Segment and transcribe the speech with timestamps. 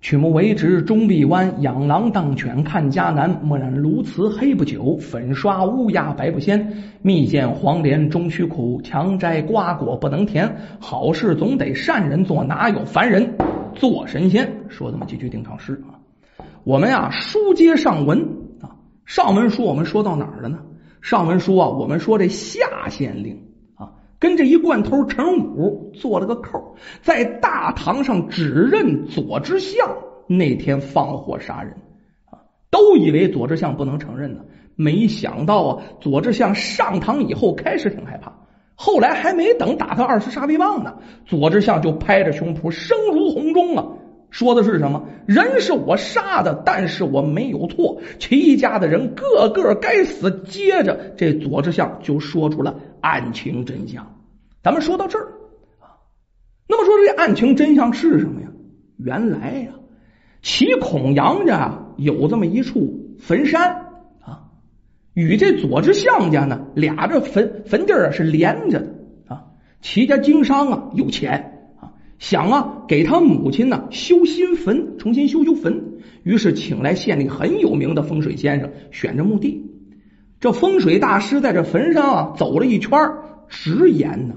[0.00, 3.28] 曲目为直终必弯，养狼当犬看家难。
[3.42, 6.72] 墨染鸬鹚黑不久，粉刷乌鸦白不鲜。
[7.02, 10.56] 蜜饯黄连终须苦，强摘瓜果不能甜。
[10.78, 13.34] 好事总得善人做，哪有凡人
[13.74, 14.48] 做神仙？
[14.68, 15.98] 说这么几句定场诗啊。
[16.62, 18.20] 我们呀，书接上文
[18.62, 18.70] 啊，
[19.04, 20.60] 上文书我们说到哪儿了呢？
[21.00, 23.47] 上文书啊，我们说这夏县令。
[24.18, 29.88] 跟这一贯头陈武做了个扣，在大堂上指认左知相
[30.26, 31.72] 那天放火杀人。
[32.30, 32.38] 啊，
[32.70, 34.40] 都以为左知相不能承认呢，
[34.74, 38.32] 没想到啊，左知相上堂以后开始挺害怕，
[38.74, 43.86] 后来还没等打他二十杀威棒呢，左知相就拍着胸脯声如洪钟啊，
[44.30, 45.06] 说的是什么？
[45.26, 50.42] 人是我杀的，但是我没有错，齐家的人个个该死。
[50.46, 52.78] 接着这左之相就说出了。
[53.00, 54.16] 案情真相，
[54.62, 55.24] 咱们说到这儿
[55.80, 56.02] 啊，
[56.68, 58.48] 那么说这案情真相是什么呀？
[58.96, 59.70] 原来呀，
[60.42, 63.70] 齐孔杨家有这么一处坟山
[64.20, 64.50] 啊，
[65.14, 68.94] 与这左之相家呢俩这坟坟地啊是连着的
[69.28, 69.44] 啊。
[69.80, 71.57] 齐家经商啊有钱，
[72.18, 79.64] 想啊给他母亲呢修新坟，重新修修坟，于是请来县里很有名的风水先生选着墓地。
[80.40, 82.90] 这风水大师在这坟上啊走了一圈，
[83.48, 84.34] 直言呢，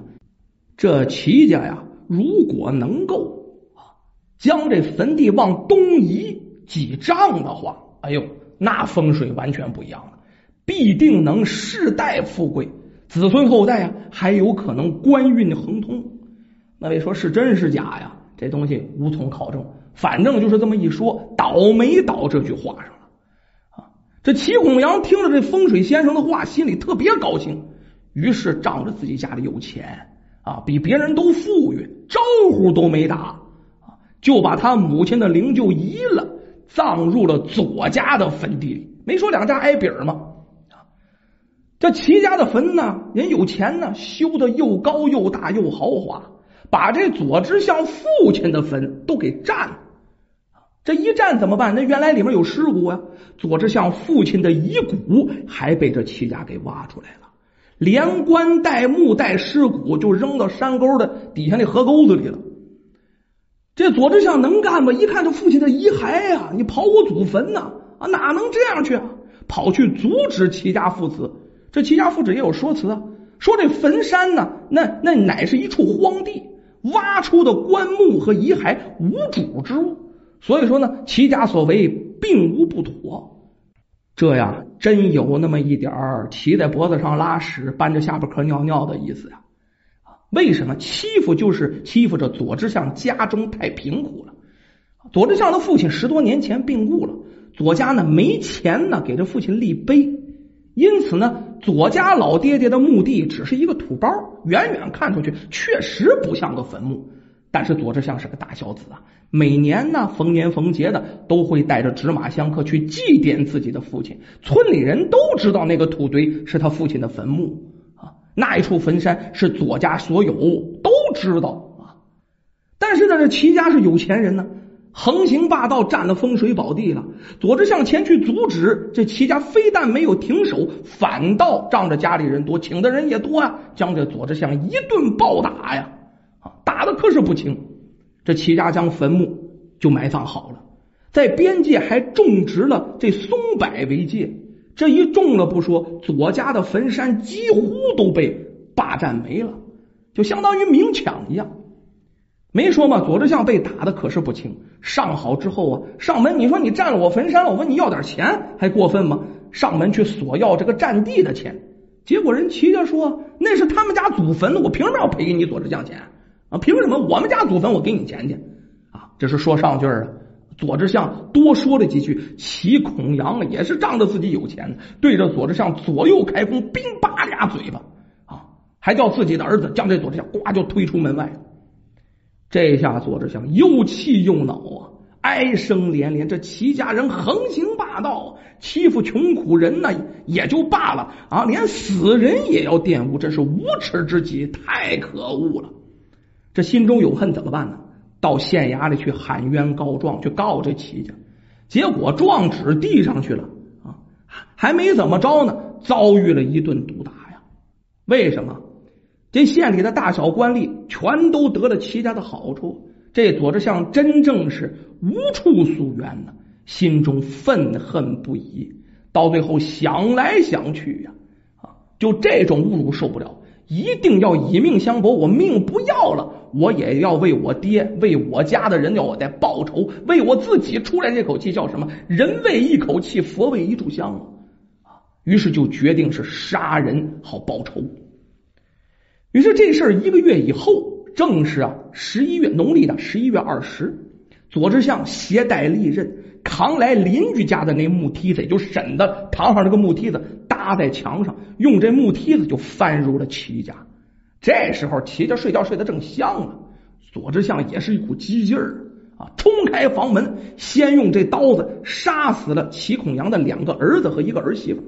[0.77, 3.97] 这齐家呀，如果能够啊
[4.37, 8.23] 将这坟地往东移几丈的话，哎呦，
[8.57, 10.19] 那风水完全不一样了，
[10.65, 12.69] 必定能世代富贵，
[13.07, 16.03] 子孙后代啊还有可能官运亨通。
[16.83, 18.13] 那位说是真是假呀？
[18.35, 23.07] 这东西无从考证，反正就是这么一说，倒没倒这句话上了
[23.69, 23.85] 啊。
[24.23, 27.63] 这齐孔阳听了这风水先生的话，心里特别高兴，
[28.13, 30.09] 于是仗着自己家里有钱
[30.41, 32.19] 啊，比别人都富裕，招
[32.51, 36.27] 呼都没打啊，就把他母亲的灵柩移了，
[36.67, 38.97] 葬入了左家的坟地里。
[39.05, 40.19] 没说两家挨饼吗？
[40.71, 40.81] 啊，
[41.77, 46.31] 这齐家的坟呢，人有钱呢，修的又高又大又豪华，
[46.71, 49.77] 把这左之相父亲的坟都给占了。
[50.83, 51.75] 这一占怎么办？
[51.75, 52.99] 那原来里面有尸骨啊！
[53.37, 57.27] 左之相父亲的遗骨还被这齐家给挖出来了，
[57.77, 62.39] 连棺带木带尸骨就扔到山沟的底下那河沟子里了。
[63.75, 64.91] 这左之相能干吗？
[64.91, 67.73] 一看这父亲的遗骸呀，你刨我祖坟呢？
[67.99, 69.03] 啊，哪能这样去啊？
[69.47, 71.31] 跑去阻止齐家父子。
[71.71, 73.01] 这齐家父子也有说辞啊，
[73.37, 76.43] 说这坟山呢，那那乃是一处荒地，
[76.83, 79.97] 挖出的棺木和遗骸无主之物。
[80.41, 83.51] 所以说呢，齐家所为并无不妥，
[84.15, 89.41] 这呀真有那么一点儿骑在脖子上拉屎，搬着下巴壳尿尿的意思呀。
[90.31, 94.33] 为什么欺负就是欺负着左志向家中太贫苦了？
[95.11, 97.13] 左志向的父亲十多年前病故了，
[97.53, 100.19] 左家呢没钱呢给这父亲立碑，
[100.73, 104.09] 因此呢左家老爹爹的墓地只是一个土包，
[104.45, 107.09] 远远看出去确实不像个坟墓。
[107.53, 114.17] 但是左志相是个大孝子啊，每年呢逢年逢节的都会带着纸马香客去祭奠自己的父亲。
[114.41, 117.61] 村里人都知道那个土堆是他父亲的坟墓
[117.95, 120.33] 啊，那一处坟山是左家所有，
[120.81, 121.99] 都知道啊。
[122.79, 124.47] 但是呢，这齐家是有钱人呢，
[124.91, 127.03] 横行霸道，占了风水宝地了。
[127.39, 135.89] 左志向前去阻止，这齐家非但没有停手，反倒仗着家里人多，请的人也多啊，将这左志向一顿暴打呀。
[136.41, 137.57] 啊打的可是不轻，
[138.25, 140.61] 这齐家将坟墓就埋葬好了，
[141.11, 144.31] 在边界还种植了这松柏为界，
[144.75, 149.53] 这一种了不说，左家的坟山几乎都被霸占没了，
[150.13, 151.51] 就相当于明抢一样。
[152.53, 159.19] 没说嘛，左志相被打的可是不轻，上好之后啊，上门你说你占了我坟山了，我问你要点钱还过分吗？
[159.51, 161.61] 上门去索要这个占地的钱，
[162.03, 166.01] 结果人齐家说那是他们家祖坟，我凭什么要赔给你左志相钱？
[166.49, 168.33] 啊，凭什么我们家祖坟我给你钱去？
[168.91, 170.07] 啊，这是说上句啊。
[170.57, 177.81] 左志相多说了几句，齐孔阳也是仗着自己有钱，对着左志相左右开弓，并叭俩嘴巴
[178.25, 178.43] 啊，
[178.77, 181.31] 还叫自己的儿子将这左志相呱就推出门外。
[182.51, 184.89] 这下左之相又气又恼啊，
[185.21, 186.27] 哀声连连。
[186.27, 189.89] 这齐家人横行霸道，欺负穷苦人呢，
[190.25, 195.69] 也就罢了啊，连死人也要玷污，真是无耻之极，太可恶了。
[196.53, 197.77] 这心中有恨怎么办呢？
[198.19, 201.13] 到县衙里去喊冤告状，去告这齐家。
[201.69, 203.45] 结果状纸递上去了
[203.85, 203.95] 啊，
[204.55, 207.41] 还没怎么着呢，遭遇了一顿毒打呀。
[208.03, 208.61] 为什么？
[209.31, 216.33] 这县里的大小官吏全都得了齐家的好处，这左志相真正是无处诉冤呢，
[216.65, 218.69] 心中愤恨不已。
[219.13, 221.11] 到最后想来想去呀，
[221.61, 223.37] 啊，就这种侮辱受不了，
[223.67, 225.13] 一定要以命相搏。
[225.13, 231.87] 我命不要了，我也要为我爹、为我家的人要我再报仇，为我自己出来这口气叫什么？
[232.07, 234.13] 人为一口气，佛为一炷香
[234.83, 234.99] 啊！
[235.23, 237.81] 于是就决定是杀人好报仇。
[239.31, 243.97] 于是这事儿一个月以后，正是啊十一月农历的十一月二十，
[244.49, 246.17] 左志向携带利刃。
[246.43, 253.75] 扛来邻居家的那木梯子，也就沈的堂上这个木梯子搭在墙上，用这木梯子就翻入了齐家。
[254.41, 256.55] 这时候齐家睡觉睡得正香呢，
[257.13, 258.75] 左志向也是一股激劲儿
[259.17, 264.81] 啊，冲开房门，先用这刀子杀死了齐孔阳的两个儿子和一个儿媳妇。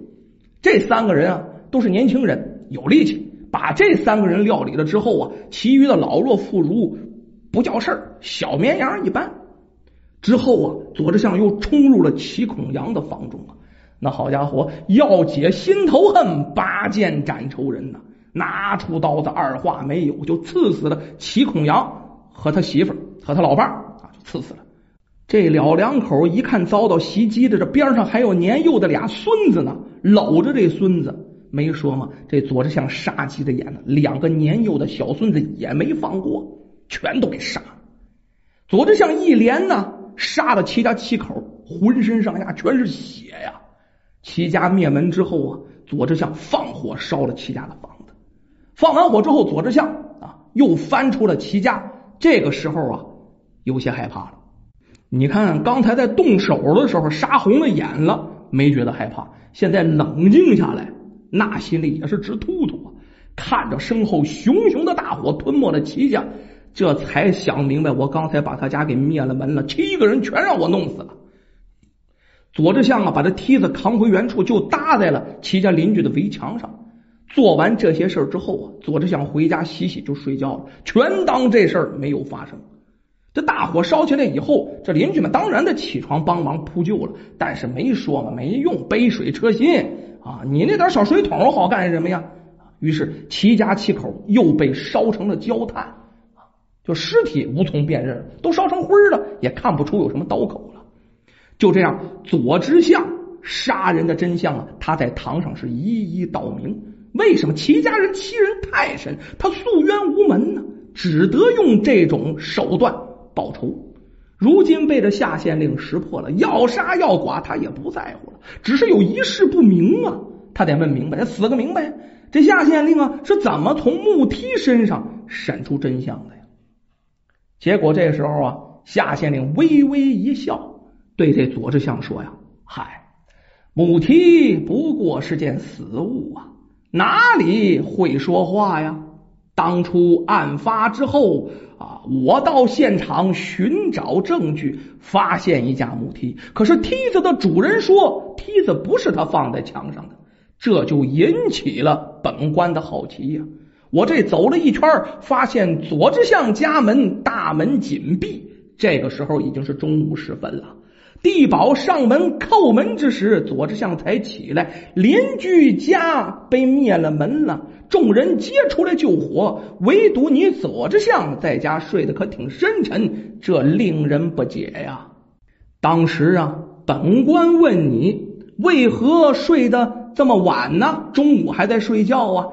[0.59, 3.31] 这三个人啊都是年轻人，有力气。
[3.53, 6.97] 把这三个人料理了之后啊，其余的老弱妇孺
[7.51, 9.31] 不叫事儿，小绵羊一般。
[10.23, 13.53] 之后啊，左志向又冲入了齐孔阳的房中啊！
[13.99, 17.99] 那好家伙，要解心头恨，拔剑斩仇人呐！
[18.31, 24.61] 拿出刀子，二话没有就刺死了齐孔阳和他媳妇儿和他老伴儿啊，就刺死了。
[25.27, 31.22] 这老两口一看遭到袭击的，这边上还有年幼的俩孙子呢，搂着这孙子，
[31.53, 32.09] 没说吗？
[32.27, 36.57] 这左志向杀鸡的眼呢，两个年幼的小孙子也没放过，
[36.89, 37.75] 全都给杀了。
[38.67, 39.93] 左志向一连呢。
[40.15, 43.59] 杀了齐家七口，浑身上下全是血呀！
[44.21, 48.13] 齐家灭门之后啊，左志向放火烧了齐家的房子。
[48.75, 49.87] 放完火之后，左志向
[50.21, 51.91] 啊又翻出了齐家。
[52.19, 53.05] 这个时候啊，
[53.63, 54.33] 有些害怕了。
[55.09, 59.27] 你看，刚才在动手的时候杀红了眼了，没觉得害怕。
[59.51, 60.91] 现在冷静下来，
[61.35, 62.93] 那心里也是直突突啊！
[63.35, 66.23] 看着身后熊熊的大火吞没了齐家。
[66.75, 71.07] 这才想明白，我刚才把他家给灭了门了，七个人全让我弄死了。
[72.51, 76.85] 左志向啊，把这梯子扛回原处，就搭在了齐家邻居的围墙上。
[77.29, 82.59] 做完这些事之后啊，左志向回家洗洗就睡觉了，全当这事儿没有发生。
[83.33, 89.67] 这大火烧起来以后，这邻居们当然得起床帮忙扑救了，但是没说嘛，没用，杯水车薪
[90.23, 90.41] 啊！
[90.45, 92.23] 你那点小水桶好干什么呀？
[92.79, 95.95] 于是齐家七口又被烧成了焦炭。
[96.83, 100.81] 就尸体无从辨认，都烧成灰了，也看不出有什么刀口了。
[101.57, 103.07] 就这样，左知相
[103.41, 106.77] 杀人的真相啊，他在堂上是一一道明。
[107.13, 109.17] 为什么齐家人欺人太甚？
[109.39, 110.61] 他诉冤无门呢？
[110.93, 112.93] 只得用这种手段
[113.33, 113.92] 报仇。
[114.43, 120.19] 如今被这下县令识破了，要杀要剐他也不在乎了，只是有一事不明啊，
[120.53, 121.93] 他得问明白，死个明白。
[122.29, 126.41] 这下县令啊，是怎么从木梯身上审出真相的呀？
[127.57, 130.81] 结果这时候啊，夏县令微微一笑，
[131.15, 132.33] 对这左志相说：“呀，
[132.65, 133.05] 嗨，
[133.73, 136.47] 母梯不过是件死物啊，
[136.91, 138.99] 哪里会说话呀？
[139.55, 141.51] 当初案发之后
[141.83, 150.15] 啊，我到现场寻找证据，发现一架木梯，可是梯子的主人说梯子不是他放在墙上的，
[150.57, 153.41] 这就引起了本官的好奇呀。”
[153.91, 154.89] 我这走了一圈，
[155.21, 158.49] 发现左志向家门大门紧闭。
[158.77, 160.75] 这个时候已经是中午时分了。
[161.23, 164.91] 地保上门叩门之时，左志相才起来。
[164.93, 175.07] 邻居家被灭了门了，众人皆出来救火，唯独你左志相在家睡得可挺深沉，这令人不解呀。
[175.79, 178.27] 当时啊，本官问你
[178.57, 181.09] 为何睡得这么晚呢？
[181.13, 182.47] 中午还在睡觉啊？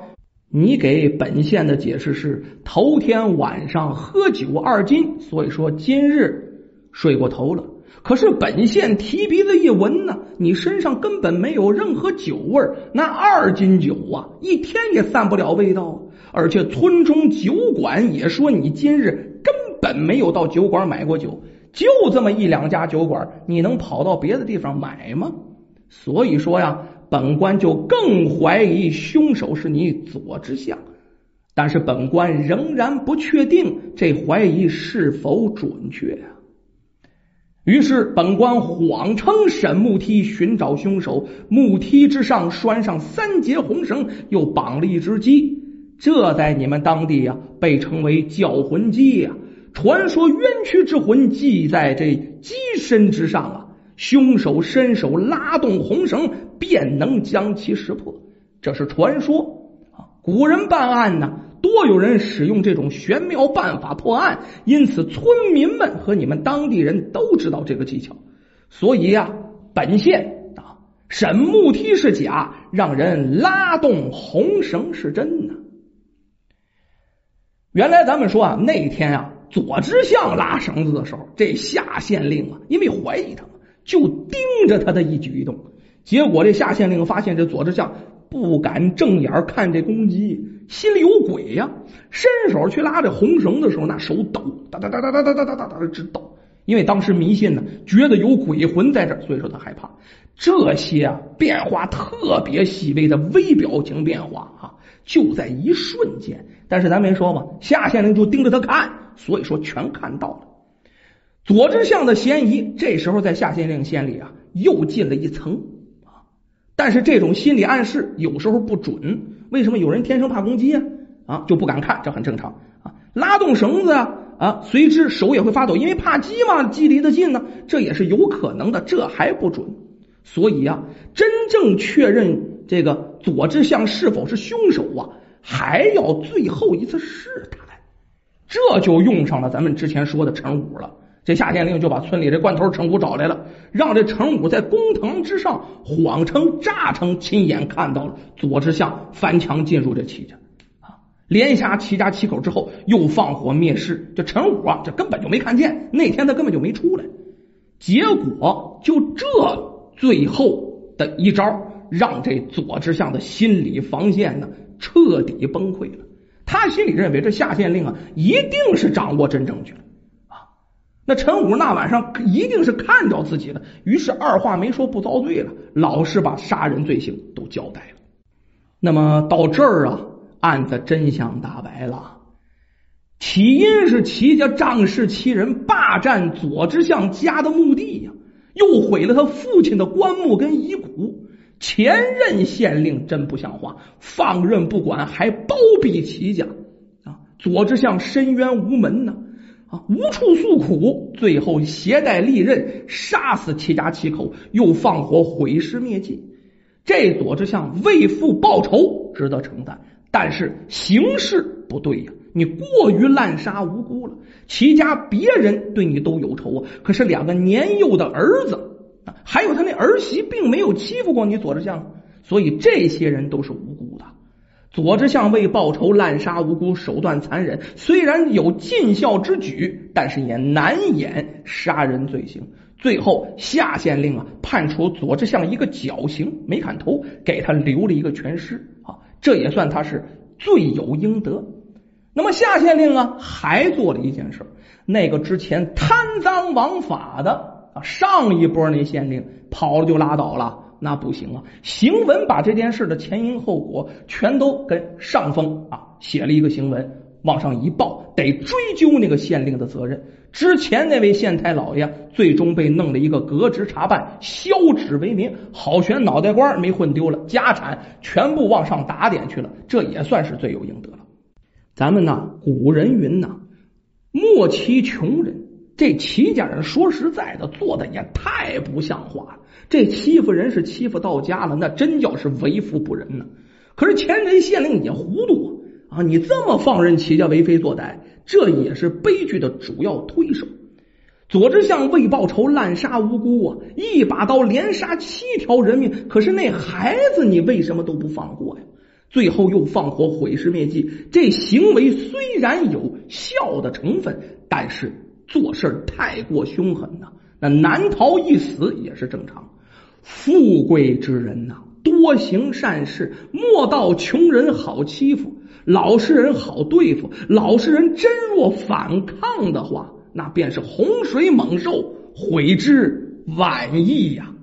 [0.49, 7.65] 你给本县的解释是头天晚上喝酒二斤，所以说今日睡过头了。
[8.03, 12.61] 可是本县提鼻子一闻呢，你身上根本没有任何酒味
[12.93, 16.03] 那二斤酒啊，一天也散不了味道。
[16.33, 21.43] 而且村中酒馆也说你今日根本没有到酒馆买过酒，
[21.73, 25.33] 就这么一两家酒馆，你能跑到别的地方买吗？
[25.89, 26.87] 所以说呀。
[27.11, 30.79] 本官就更怀疑凶手是你左知相，
[31.57, 36.17] 但是本官仍然不确定这怀疑是否准确。
[37.65, 45.63] 于是本官谎称沈木梯寻找凶手，木梯之上拴上三节红绳，又绑了一只鸡，
[45.99, 49.33] 这在你们当地呀被称为叫魂鸡呀。
[49.75, 53.67] 传说冤屈之魂系在这鸡身之上啊。
[53.97, 58.15] 凶手伸手拉动红绳，便能将其识破。
[58.63, 60.17] 这是传说啊。
[60.23, 68.17] 古人办案呢，多有人使用这种玄妙办法破案，因此村民们和你们当地人都知道这个技巧。
[68.69, 69.33] 所以呀，
[69.75, 75.55] 本县啊，沈木梯是假，让人拉动红绳是真呢。
[77.73, 83.45] 原来咱们说啊，那天啊，左知相拉绳子的时候，这下县令啊，因为怀疑他，
[83.85, 85.57] 就盯着他的一举一动。
[86.03, 87.95] 结果这下县令发现这左知相
[88.31, 91.69] 不敢正眼看这公鸡，心里有鬼呀！
[92.11, 96.37] 伸手去拉这红绳的时候，那手抖，哒哒哒哒哒哒哒哒哒哒直抖。
[96.65, 99.91] 因为当时迷信呢，觉得有鬼魂在这，所以说他害怕。
[100.37, 106.47] 这些啊变化特别细微的微表情变化啊，就在一瞬间。
[106.69, 110.41] 但是咱没说嘛，夏县令就盯着他看，所以说全看到了
[111.45, 112.75] 左之相的嫌疑。
[112.79, 115.61] 这时候在夏县令心里啊，又进了一层。
[116.81, 119.21] 但是这种心理暗示有时候不准。
[119.51, 120.83] 为什么有人天生怕公鸡啊？
[121.27, 122.95] 啊，就不敢看，这很正常啊。
[123.13, 128.81] 拉动绳子啊啊，随之手也会发抖，因为怕鸡嘛，鸡离得近呢，这也是有可能的。
[128.81, 129.67] 这还不准。
[130.25, 130.83] 所以啊，
[131.13, 135.11] 真正确认这个左志向是否是凶手啊？
[135.43, 137.61] 还要最后一次试探，
[138.49, 140.95] 这就用上了咱们之前说的陈武了。
[141.25, 150.37] 这夏县令就把村里这关头陈武找来了，让这陈武在公堂之上谎称诈称亲眼看到了左之相翻墙进入这齐家
[150.81, 150.99] 啊，
[151.29, 154.13] 连下齐家七口之后，又放火灭尸。
[154.17, 157.05] 这陈武啊，这根本就没看见，那天他根本就没出来。
[157.79, 159.27] 结果就这
[159.97, 161.45] 最后的一招，
[161.91, 164.49] 让这左之相的心理防线呢。
[164.83, 166.07] 彻底崩溃了，
[166.47, 169.81] 他心里认为这夏县令啊，一定是掌握真证据了。
[171.11, 178.01] 那陈武那晚上一定是看着自己了，于是二话没说不遭罪了，老实把杀人罪行都交代了。
[178.79, 180.03] 那么到这儿啊，
[180.39, 182.19] 案子真相大白了。
[183.19, 188.13] 起因是齐家仗势欺人，霸占左之相家的墓地呀，
[188.55, 191.27] 又毁了他父亲的棺木跟遗骨。
[191.59, 196.47] 前任县令真不像话，放任不管，还包庇齐家
[197.03, 197.19] 啊！
[197.41, 199.17] 左之相深渊无门呢，
[199.71, 206.23] 啊无处诉苦，最后携带利刃杀死齐家七口，又放火毁尸灭迹。
[206.85, 212.13] 这左之相为父报仇，值得称赞，但是形势不对呀！
[212.33, 214.15] 你过于滥杀无辜了，
[214.47, 218.67] 齐家别人对你都有仇啊，可是两个年幼的儿子。
[219.25, 223.90] 还有他那儿媳并没有欺负过你左志相，所以这些人都是无辜。
[224.71, 232.43] 左之相为报仇滥杀无辜，手段残忍，虽然有尽孝之举，但是也难掩杀人罪行。
[232.79, 240.05] 最后夏县令啊判处左志相一个绞刑，没砍头，给他留了一个全尸啊，这也算他是
[240.39, 241.45] 罪有应得。
[242.15, 244.47] 那么夏县令啊还做了一件事，
[244.87, 247.59] 那个之前贪赃枉法的。
[247.73, 251.43] 啊，上一波那县令跑了就拉倒了，那不行啊！
[251.63, 256.91] 行文把这件事的前因后果全都跟上峰啊写了一个行文，
[257.23, 260.03] 往上一报，得追究那个县令的责任。
[260.33, 270.99] 之前那位县太老爷最终被弄了一个革职查办，削职为民，好悬脑袋瓜没混丢了，家产全部往上打点去了，这也算是罪有应得了。
[271.75, 273.37] 咱们呢，古人云呐，
[274.13, 275.40] 莫欺穷人。
[275.81, 279.39] 这齐家人说实在的，做的也太不像话了。
[279.71, 283.25] 这欺负人是欺负到家了，那真叫是为富不仁呢。
[283.77, 286.03] 可是前任县令也糊涂啊！
[286.03, 287.95] 你这么放任齐家为非作歹，
[288.27, 290.47] 这也是悲剧的主要推手。
[291.31, 296.09] 左之相为报仇滥杀无辜啊，一把刀连杀七条人命。
[296.11, 298.63] 可是那孩子你为什么都不放过呀？
[299.09, 304.93] 最后又放火毁尸灭迹，这行为虽然有孝的成分，但是。
[305.31, 307.07] 做事太过凶狠呐，
[307.39, 309.49] 那难逃一死也是正常。
[310.03, 315.33] 富贵之人呐，多行善事，莫道穷人好欺负，
[315.65, 317.11] 老实人好对付。
[317.29, 324.35] 老实人真若反抗的话，那便是洪水猛兽，悔之晚矣呀。